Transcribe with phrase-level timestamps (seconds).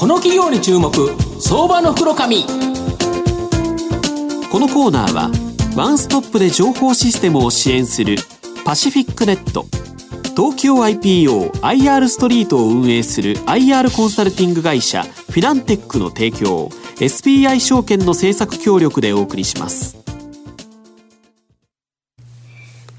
[0.00, 0.90] この企業に注目
[1.38, 2.46] 相場の袋紙。
[2.46, 2.48] こ
[4.58, 5.30] のコーナーは
[5.76, 8.16] ワンストップで情報システムを支援する
[8.64, 9.66] パシフィックネット。
[10.34, 19.99] 東京 IPOIR ストリートを運営する IR コンサルティング会社フィナンテックの提供 SBI 証券の政策協力でお送りします。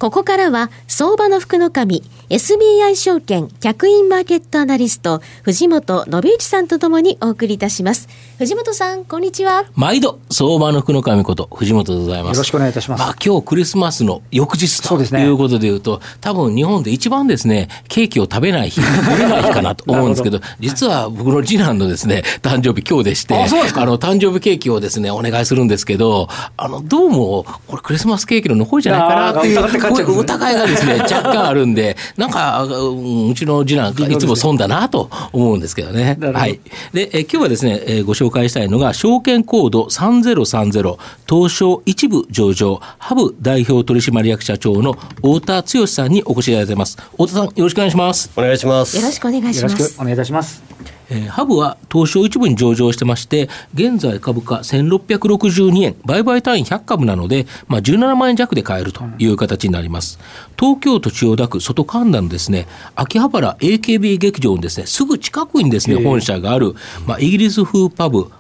[0.02, 8.10] ここからは相場の福の神 SBI 証券客員マーケットアナリスト藤本信之さんとともにお送りいたします。
[8.42, 9.66] 藤本さんこんにちは。
[9.76, 12.38] 毎度相場の福の神こと藤本でございます。
[12.38, 23.38] よろしくお願いいたします、まあ、今日クリスマスの翌日ということでいうと、ね、多分日本で一番ですねケーキを食べない日食べない日かなと思うんですけど 実は僕の次男のですね誕生日今日でしてあ
[23.86, 36.18] の誕生日ケーキをですねお願いするんですけどあのどうもこれクリスマスケーキの残りじゃないかなっていう疑いがですね 若干あるんでなんか、うちの次男いつも損だなと思うんですけどね。
[36.34, 36.60] はい。
[36.94, 40.98] で、え今日はですね、えご紹介したいのが、証券コード3030、
[41.30, 46.98] 東証一部上場、ハブ代表取締役社長の太田剛さんにお越しいただいてます。
[47.12, 48.32] 太田さん、よろしくお願いします。
[48.36, 48.98] お願いします。
[48.98, 49.74] よろしくお願いします。
[49.74, 50.91] よろしくお願いいたします。
[51.12, 60.20] えー、ハブは東証一部に上場してまして、現在株価1662円、売買単位100株なので、まあ、17万円弱で買えるという形になります。
[60.58, 68.32] 東京都千代田区外神田のですね、秋葉原 AKB 劇場のですね、すぐ近くにですね、本社がある、まあ、イギリス風パブ、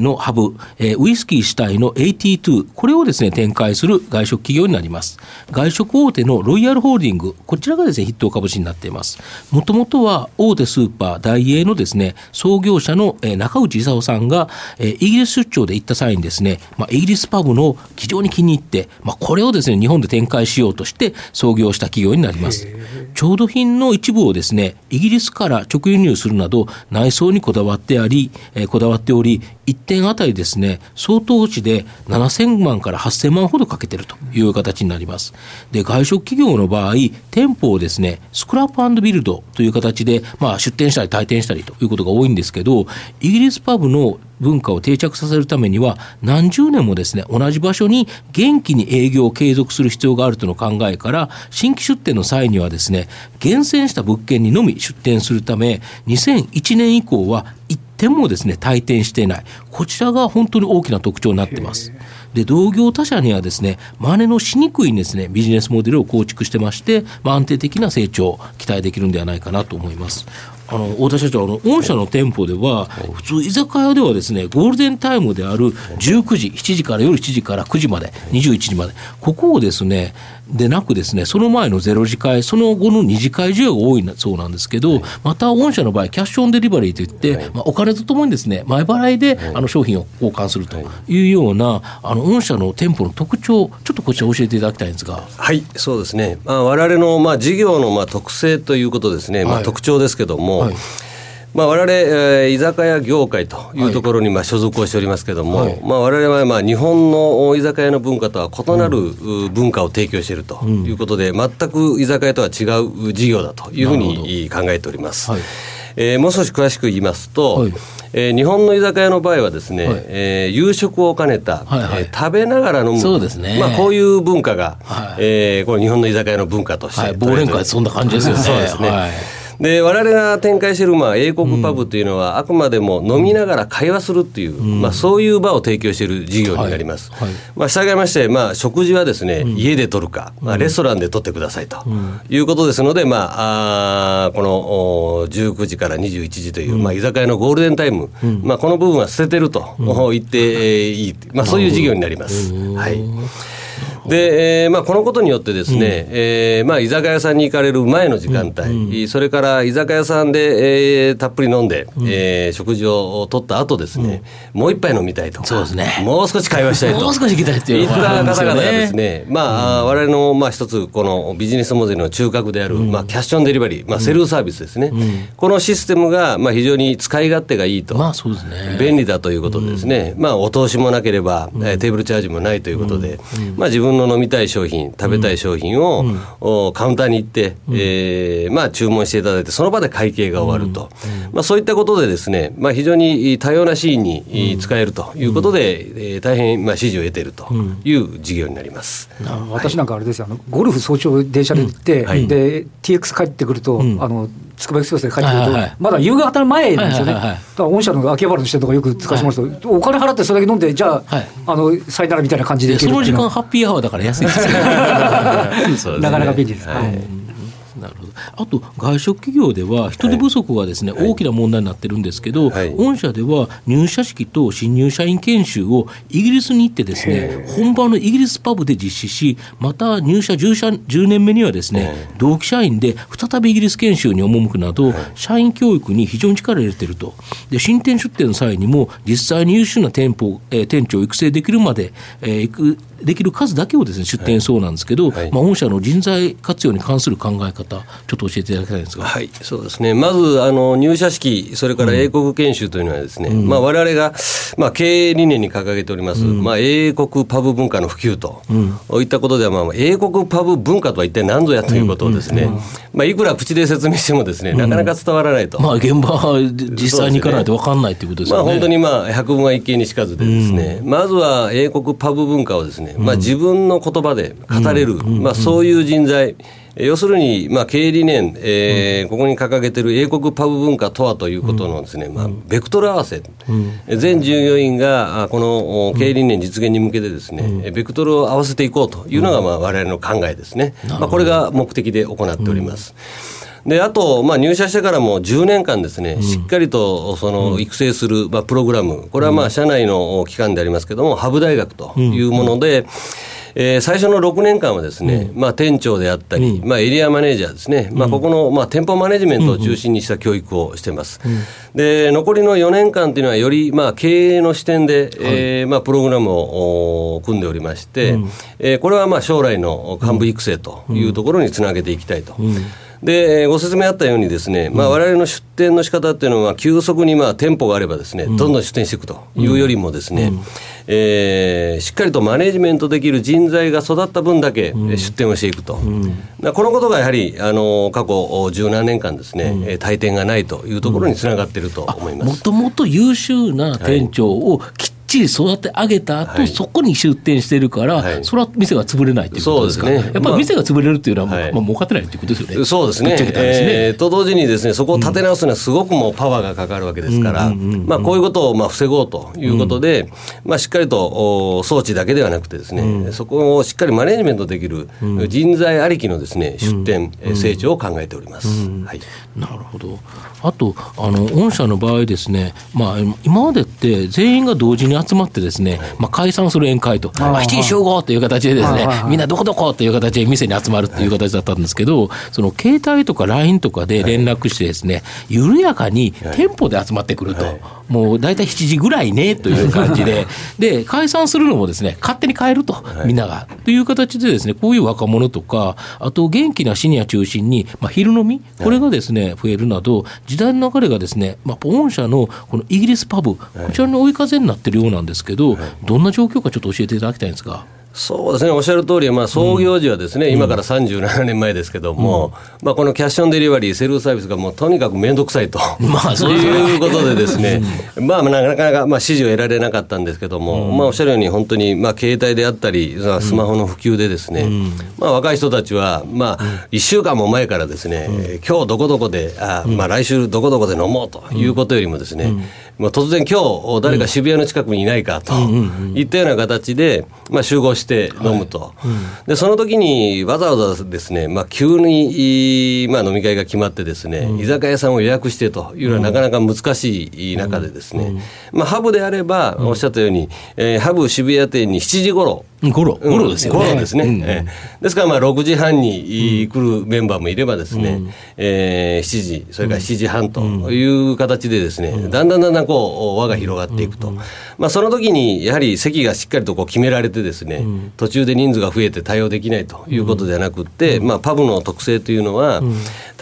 [0.00, 0.54] のハブ、
[0.98, 5.18] ウイスキー主体の AT2、これをですね、展開する外食企業になります。
[5.50, 9.18] 外食大手のロイヤルホールディング、こちらがですね、筆頭株主になっています。
[9.50, 22.66] もともとは大手スーパー、ダイエーのですね、創業者の中内勲さんが、イギリス出張で行った際にですね、まあ、イギリスパブの非常に気に入って、まあ、これをですね、日本で展開しようとして創業した企業になります。
[23.14, 35.34] 調度品の一部をですね、イギリスから直輸入するなど、内装にこだわってあり、えこだわっており、1点あたりですね、相当値で7000万から8000万ほどかけてるという形になります。
[35.72, 36.94] で、外食企業の場合、
[37.30, 42.86] 店舗をですね、スクラップビルドという形で、まあ、出店したり退店したりということが多いんですけど、
[43.20, 53.08] イギリスパブの文化を定着させるためには何十年もですね同じ場所に元気に営業を継続する必要があるとの考えから新規出店の際にはですね
[53.40, 61.92] 厳選した物件にのみ出店するため2001年以降は一点もですね退店していないこちらが本当に大きな特徴になってます。
[62.34, 70.26] で同業他社にはですね真似のしにくいですねビジネスモデルを構築してまして、まあ、安定的な成長を期待できるんではないかなと思います。
[70.70, 80.12] あの太田社長あの御社の店舗では普通居酒屋ではですねゴールデンタイムである19時7時から夜7時から9時まで21時までここをですね
[80.50, 90.76] でなくですねその前の0時会その後の2次会需要が多いそうなんですけど、また御社の場合キャッシュオンデリバリーといって、まあ、お金とともにですね前払いであの商品を交換すると
[91.08, 91.24] い。
[91.24, 95.26] うようなあの御社の店舗の特徴ちょっとこちら教えていただきたいんですが。
[95.36, 100.74] はいそうですね、まあ、我々のまあ事業のまあ特性ということですね、まあ、特徴ですけども、はい
[101.54, 109.12] まあ、我々、えー、居酒屋業界というところにまあ所属をしておりますけれども、はい、まあ、我々はまあ日本の居酒屋の文化とは異なる
[109.50, 112.64] 文化を提供しているということで、うん、全く居酒屋とは違
[113.08, 115.30] う事業だというふうに考えております。
[115.30, 115.40] はい、
[115.96, 117.72] えー、もう少し詳しく言いますと、はい。
[118.14, 128.40] えー、日本の居酒屋の場合はですね、はい、えー、夕食を兼ねた、はいはい、えー、食べながら飲むそうですね、まあ、こういう文化が、はい、えー、これ日本の居酒屋の文化として、はい、忘年会そんな感じですよね。
[128.42, 137.10] そうですね、はいで我々が展開しているまあ英国パブというのは、あくまでも飲みながら会話するっていう、まあ、そういう場を提供している事業になります。
[137.12, 137.28] はい。
[137.28, 141.84] はい、まあ、従いまして、まあ、食事はですね、家で取るか、まあ、レストランで取ってくださいと
[142.30, 148.10] いうことですので、まあ、あこの19時から21時という、まあ、居酒屋のゴールデンタイム、
[148.42, 149.74] まあ、この部分は捨ててると
[150.12, 152.52] 言っていい、まあ、そういう事業になります。
[152.54, 152.98] はい
[154.08, 164.22] で、えーまあ、このことによってですね、うん、えー、まあ、居酒屋さんに行かれる前の時間帯、うん、それから居酒屋さんで、えー、たっぷり飲んで、うん、えー、食事をとった後ですね、
[164.54, 165.44] うん、もう一杯飲みたいと。
[165.44, 166.02] そうですね。
[166.02, 167.04] もう少し会話したいと。
[167.04, 167.84] もう少し行きたいっていう。
[167.84, 174.92] った方々がですね、まあ、われわれの、まあ、一つこのビジネスモデルの中核である、まあ、キャッシュオンデリバリー、まあ、セルフサービスですね、
[175.36, 183.18] このシステムが、まあ、非常に使い勝手がいいと、まあそうですね、便利だということでですね、まあ、お通しもなければ、テーブルチャージもないということで、
[183.56, 186.04] まあ、自分の飲みたい商品品、食べたい商品を、
[186.40, 190.90] うん、カウンターに行って、うん、えー、まあ、注文していただいて、その場で会計が終わると、
[191.26, 197.52] うん、まあ、そういったことでですね、まあ、非常に多様なシーンに使えるということで、うん、えー、大変まあ支持を得ていると
[197.84, 199.10] いう事業になります、
[199.50, 216.68] 私なんかあれですよ、あのゴルフ早朝電車で行って、はい、で TX 帰ってくると、あのつくばエクスプレスで帰ってくると、はいはい、まだ夕方の前なんですよね、はいはいはい、だから御社の秋葉原の支店とかよく使わせてもらうと、はい、お金払ってそれだけ飲んで、じゃあ、はい、あのさよならみたいな感じでその時間、ハッピーアワーだから安いですよ、 なかなか便利です。
[216.68, 217.18] はい
[217.78, 218.12] なるほど。
[218.36, 237.14] あと外食企業では人手不足がですね、はい、大きな問題になってるんですけど、はい、御社では入社式と新入社員研修をイギリスに行ってですね本場のイギリスパブで実施しまた入社 10, 社10年目にはですね同期社員で再びイギリス研修に赴くなど社員教育に非常に力を入れていると。
[237.50, 253.48] で新店出店の際にも実際に優秀な店舗、えー、店長を育成できるまで、えー、行くできる数だけをですね出店そうなんですけど、はい、まあ、御社の人材活用に関する考え方、ちょっと教えていただきたいんですが、はい、そうですね、まずあの入社式、それから英国研修というのは、ですね、うん。
[253.48, 254.12] まあ、我々が、
[254.56, 262.54] まあ、経営理念に掲げております、うん、まあ、英国パブ文化の普及と、うん、いったことでは、まあ、英国パブ文化とは一体何ぞやということをですね、うん。
[262.54, 262.60] うん、
[262.92, 265.60] まあ、いくら口で説明してもですね、なかなか伝わらないと。
[265.60, 268.36] まあ、現場は実際に行かないと分かんないということですね。
[268.36, 276.36] まあ、本当に、まあ、百聞は一見にしかずでですね、まずは英国パブ文化をですね、まあ、自分の言葉で語れる、まあ、そういう人材、
[276.76, 283.22] 要するに、まあ、経営理念、えーここに掲げている英国パブ文化とはということのですね、まあ、ベクトル合わせ、
[283.88, 292.94] 全従業員がこの経営理念実現に向けてですね、ベクトルを合わせていこうというのが、まあ、我々の考えですね、まあ、これが目的で行っております。
[293.66, 302.86] であと、まあ、入社してからも10年間ですね、しっかりとその育成する、まあ、プログラム、これはまあ社内の機関でありますけれども、ハブ大学というもので、
[303.54, 311.20] えー、最初の6年間はですね、まあ、店長であったり、まあ、エリアマネージャーですね、まあ、ここの、まあ、店舗マネジメントを中心にした教育をしてます。
[311.74, 318.26] で残りの4年間というのは、より、まあ、経営の視点で、えーまあ、プログラムを組んでおりまして、う
[318.60, 322.36] えー、これはまあ将来の幹部育成というところにつなげていきたいと。
[323.02, 330.32] でご説明あったようにですね、まあ、我々の出店の仕方っていうのは、急速にまあ店舗があればですね、どんどん出店していくというよりもですね、
[330.88, 336.12] えー、しっかりとマネジメントできる人材が育った分だけ出店をしていくと、うん、
[336.54, 352.64] このことがやはりあの過去十何年間ですね、うん、退店がないというところにつながっていると思います、もともと優秀な店長をきっちり育て上げた後、はい、そこに出店してるから、はい、それは店が潰れないということですか、ね、やっぱり店が潰れるっていうのは、まあ、まあ、儲かってないということですよね。
[352.64, 353.10] そうですね。
[353.10, 353.16] ね。
[353.18, 360.10] えー、と同時にですね、そこを立て直すにはすごくもうパワーがかかるわけですから、まあ、こういうことをまあ防ごうということで、うん、
[360.44, 364.88] まあ、しっかりと装置だけではなくてですね、うん、そこをしっかりマネジメントできる
[365.28, 368.48] 人材ありきのですね、出店、うん、成長を考えております。
[368.48, 369.00] はい、
[369.36, 369.98] なるほど。
[370.42, 387.77] あと、あの、御社の場合ですね、まあ、今までって全員が同時に集まってですね、まあ、解散する宴会と、まあ、7時集合という形でですね、みんなどこどこという形で店に集まるという形だったんですけど、その携帯とか LINE とかで連絡してですね、緩やかに店舗で集まってくると。
[387.88, 390.26] もう大体7時ぐらいねという感じで、
[390.58, 393.46] で、解散するのもですね、勝手に変えると、みんなが。
[393.64, 407.64] という形でですね、こういう若者とか、あと元気なシニア中心に、まあ、昼飲み、これがですね、増えるなど、時代の流れがですね、まあ、御社のこのイギリスパブ、こちらに追い風になってるようなんですけど、どんな状況かちょっと教えていただきたいんですか。
[407.92, 412.32] そうですね、おっしゃる通り、まあ、創業時はですね、うん、今から37年前ですけども、うん、
[412.66, 417.62] まあ、このキャッシュオンデリバリー、セルフサービスがもうとにかく面倒くさいと、 まあ、そういうことでですね、
[418.00, 424.46] まあ、なかなか、まあ、支持を得られなかったんですけども、うん、まあ、おっしゃるように、本当に、まあ、携帯であったり、スマホの普及でですね、
[424.98, 432.32] まあ、若い人たちは、まあ、1週間も前からですね、今日どこどこで、あまあ、来週どこどこで飲もうということよりもですね、
[432.78, 435.32] まあ、突然今日誰か渋谷の近くにいないかと
[435.94, 438.88] いったような形で、まあ、集合して飲むと、はい。
[438.88, 453.60] うん、でその時にわざわざですね、まあ、急に、まあ、飲み会が決まってですね、うん、居酒屋さんを予約してというのはなかなか難しい中でですね、まあ、ハブであればおっしゃったように、えー、ハブ渋谷店に7時頃ゴロ、ゴロですよね。
[453.60, 454.04] ゴロですね。
[454.04, 454.22] うん。
[454.22, 460.40] えー、ですから、まあ、6時半に来るメンバーもいればですね、うん、えー、7時、それから7時半と
[460.72, 464.10] いう形でですね、うん、だんだんだんだんこう、輪が広がっていくと。
[464.58, 467.64] まあ、その時に、やはり席がしっかりとこう決められてですね、
[467.96, 472.60] 途中で人数が増えて対応できないということではなくって、まあ、パブの特性というのは、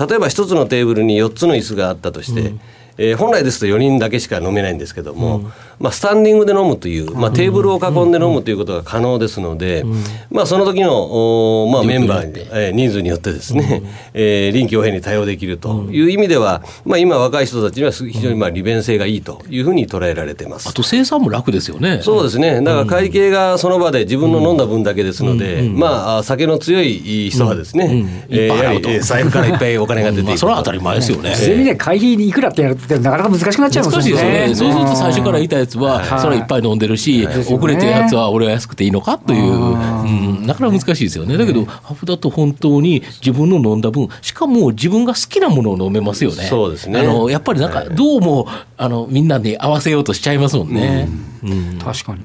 [0.08, 2.54] 例えば一つのテーブルに4つの椅子があったとして、
[2.98, 9.84] えー、本来ですと4人だけしか飲めないんですけども、うん、まあ、スタンディングで飲むという、まあ、テーブルを囲んで飲むということが可能ですので、
[10.30, 20.68] まあ、その時のお、まあ、メンバーに、えー、人数によってですね、うん、えー、臨機応変に対応できるという意味では、まあ、今若い人たちには非常にまあ利便性がいいというふうに捉えられてます。
[20.68, 22.00] あと生産も楽ですよね。
[22.02, 22.62] そうですね。
[22.62, 31.34] だから会計がその場で自分の飲んだ分だけですので、まあ、酒の強い人はですね、えー、財布からいっぱいお金が出ていく、まあ、それは当たり前ですよね。
[31.34, 33.96] そういう意味で会議にいくらってやるってなかなか難しくなっちゃいます。
[33.96, 34.54] 難しいですよね。
[34.54, 41.36] そうすると最初からいたやつは、それはいっぱい飲んでるし、遅れてるやつは俺は安くていいのかという、うん、なかなか難しいですよね。
[41.36, 46.44] だけど、ハフだと本当に自分の飲んだ分、しかも自分が好きなものを飲めますよね。
[46.44, 47.00] そうですね。
[47.00, 51.08] あの、やっぱりなんか、どうも、あの、みんなに合わせようとしちゃいますもんね。
[51.42, 52.24] うん、確かに。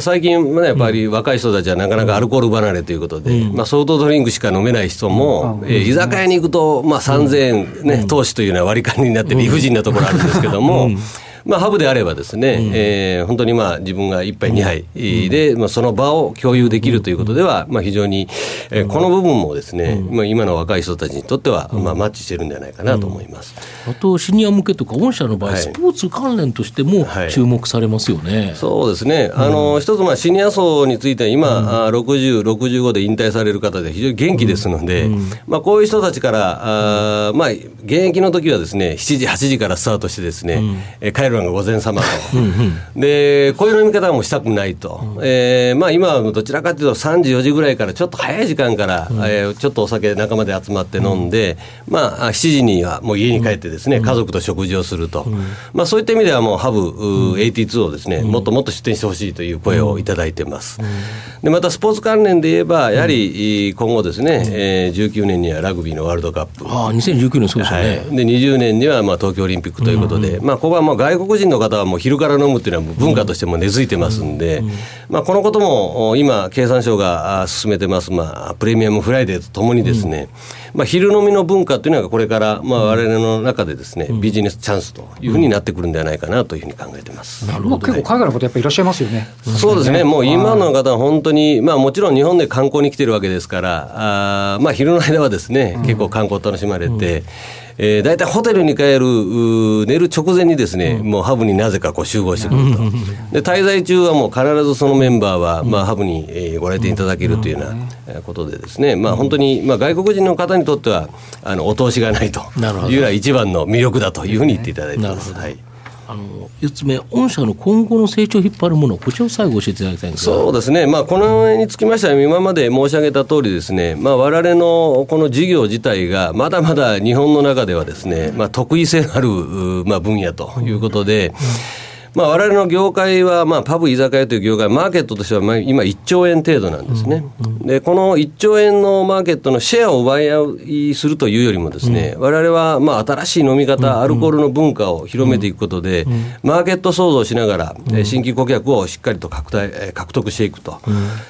[0.00, 10.90] 最近、やっぱり若い人たちはなかなかアルコール離れということで、うん、まあ、ソフトドリンクしか飲めない人も、うん、えー、居酒屋に行くと、まあ、3000円、ね、投資というのは割り勘になって理不尽なところあるんですけども、
[11.46, 18.28] まあ、ハブであればですね、うん、えー、本当にまあ自分が1杯、2杯で、まあ、その場を共有できるということでは、まあ、非常に、
[18.70, 23.54] えー、この部分もですね、まあ、今の若い人たちにとっては、まあ、マッチしてるんじゃないかなと思います、
[23.88, 35.08] あとシニア向けとか、御社の場合、スポーツ関連としても注目されますよね、はいはい、そうですね、あの一つ、まあ、シニア層については今、うん、60、65で引退される方で非常に元気ですので、
[35.46, 40.60] まあ、こういう人たちから、あまあ、現役の時はですね7時、8時からスタートしてですね、
[41.00, 42.06] うん、帰るのが午前様と。
[42.98, 45.00] で、こういう飲み方もしたくないと。
[45.16, 55.26] うん、えー、まあ今はどちらかというと3時、4時ぐらいからちょっと早い時間から、うん、えー、ちょっとお酒仲間で集まって飲んで、うん、まあ7時にはもう家に帰ってですね、家族と食事をすると。
[55.72, 56.90] まあそういった意味ではもうハブ、
[57.36, 60.78] 82をですね、もっともっと出店してほしいという声をいただいてます。
[61.42, 66.66] で、またスポーツ関連で言えば、やはり今後ですね、えー、19年にはラグビーのワールドカップ。
[66.66, 68.04] ああ、2019年そうですね。
[68.08, 74.62] はい、で、20年にはまあ東京オリンピックということで、まあここはもう外国人の方はもう昼から飲むっていうのは文化としても根付いてますんで、
[75.08, 80.28] まあ、このことも今、経産省が進めてます、まあ、プレミアムフライデーとともにですね、
[80.74, 87.46] まあ、昼飲みの文化というのがこれから、まあ、我々の中でですね、ビジネスチャンスというふうになってくるんではないかなというふうに考えてます。
[87.46, 89.28] なるほど、結構海外の方やっぱりいらっしゃいますよね。
[89.42, 97.24] そうですね、もう今の方は本当に、まあ、もちろん日本で観光に来てるわけですから、あまあ、昼の間はですね、結構観光楽しまれて、
[97.78, 102.78] えー、大体ホテルに帰る、寝る直前にですね、もうハブになぜかこう集合してくると。
[103.32, 107.66] で、滞在中はもう必ずそのメンバーは、まあ、ハブに、えー、ご来店いただけるというよ
[108.08, 111.08] うなことでですね、まあ、本当に、まあ、外国人の方にとっては、
[111.42, 115.34] あの、お通しがないというのは一番の魅力だというふうに言っていただいてます。
[115.34, 115.56] はい。
[116.08, 129.28] あの4つ目、御社の今後の成長を引っ張るもの、こちらを最後教えていただきたいんですそうですね、まあ、このにつきましては、今まで申し上げた通りですね、まあ、我々のこの事業自体が、まだまだ日本の中ではですね、まあ、得意性のある、
[129.84, 131.85] まあ、分野ということで、うんうん
[132.16, 146.06] まあ、我々の業界は、まあ、パブ居酒屋という業界、マーケットとしては、まあ、今1兆円程度なんですね、うんうん、で、この1兆円のマーケットのシェアを奪い合いするというよりもですね、うん、我々は、まあ、新しい飲み方、アルコールの文化を広めていくことで、
[146.42, 150.80] マーケット創造しながら、新規顧客をしっかりと獲得獲得していくと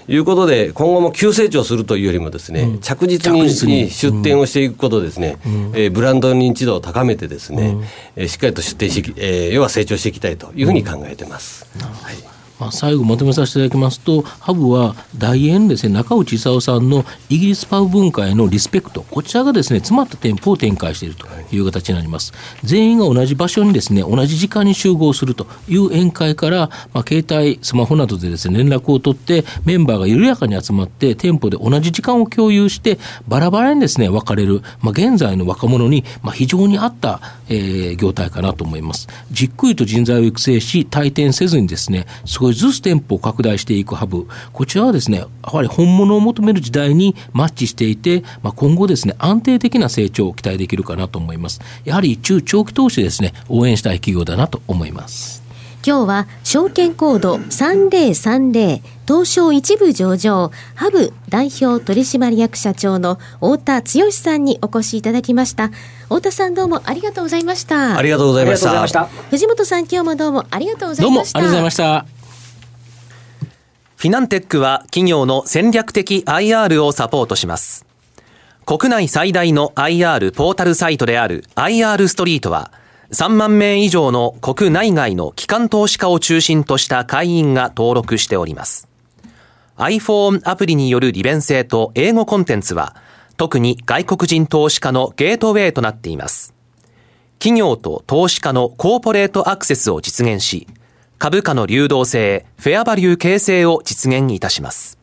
[0.07, 5.37] いうことで、今後も急成長するというよりもですね、着実に出店をしていくことですね、
[5.75, 7.76] えー、ブランド認知度を高めてですね、
[8.14, 11.66] えしっかりと出店し、えー、要は成長していきたいというふうにに考えてます。
[11.80, 22.33] はいまあ、最後まとめさせていただきますとハブは大円ですね中内勲さんのイギリスパブ文化へのリスペクトこちらがですね詰まった店舗を展開しているという形になります。
[22.63, 32.99] 全員が同じ場所にですね同じ時間に集合するという宴会から、まあ、携帯スマホなどでですね連絡を取ってメンバーが緩やかに集まって店舗で同じ時間を共有して
[33.29, 39.09] バラバラにですね分かれる、まあ、現在の若者に、まあ、非常に合った、えー、業態かなと思います。
[39.31, 42.07] じっくりと人材を育成し退店せずにですね
[42.47, 51.61] 少しずつ店舗を拡大していくハブ、こちらはですね、やはり本物を求める時代にマッチしていて、まあ、今後ですね、安定的な成長を期待できるかなと思います。
[51.85, 55.43] やはり中長期投資ですね、応援したい企業だなと思います。
[55.85, 65.71] 今日は証券コード3030東証一部上場ハブ代表取締役社長の太田剛さんにお越しいただきました。
[66.07, 67.97] 太田さんどうもありがとうございました。
[67.97, 69.05] ありがとうございました。
[69.31, 71.38] 藤本さん今日もどうもありがとうございました。
[71.38, 72.16] どうもありがとうございました
[73.97, 77.87] フィナンテックは企業の戦略的 IR をサポートします。
[78.67, 82.73] 国内最大の IR ポータルサイトである IR ストリートは、
[83.11, 88.87] 3万名以上の国内外の機関投資家を中心とした会員が登録しております。
[89.79, 92.97] iPhone アプリによる利便性と英語コンテンツは、
[93.38, 96.53] 特に外国人投資家のゲートウェイとなっています。
[97.38, 100.67] 企業と投資家のコーポレートアクセスを実現し、
[101.19, 104.99] 株価の流動性、フェアバリュー形成を実現いたします。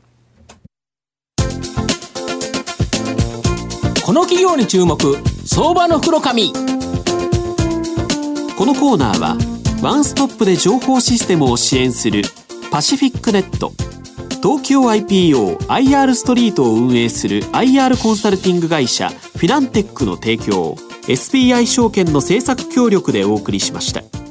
[4.05, 4.97] この企業に注目、
[5.45, 6.53] 相場の袋紙。
[6.53, 6.59] こ
[8.65, 9.37] のコーナーは、
[9.81, 12.21] ワンストップで情報システムを支援する
[12.71, 13.73] パシフィックネット、
[14.43, 20.75] 東京 IPO IR ストリートを運営する IR コンサルティング会社フィナンテックの提供
[21.07, 24.22] SBI 証券の政策協力でお送りしました。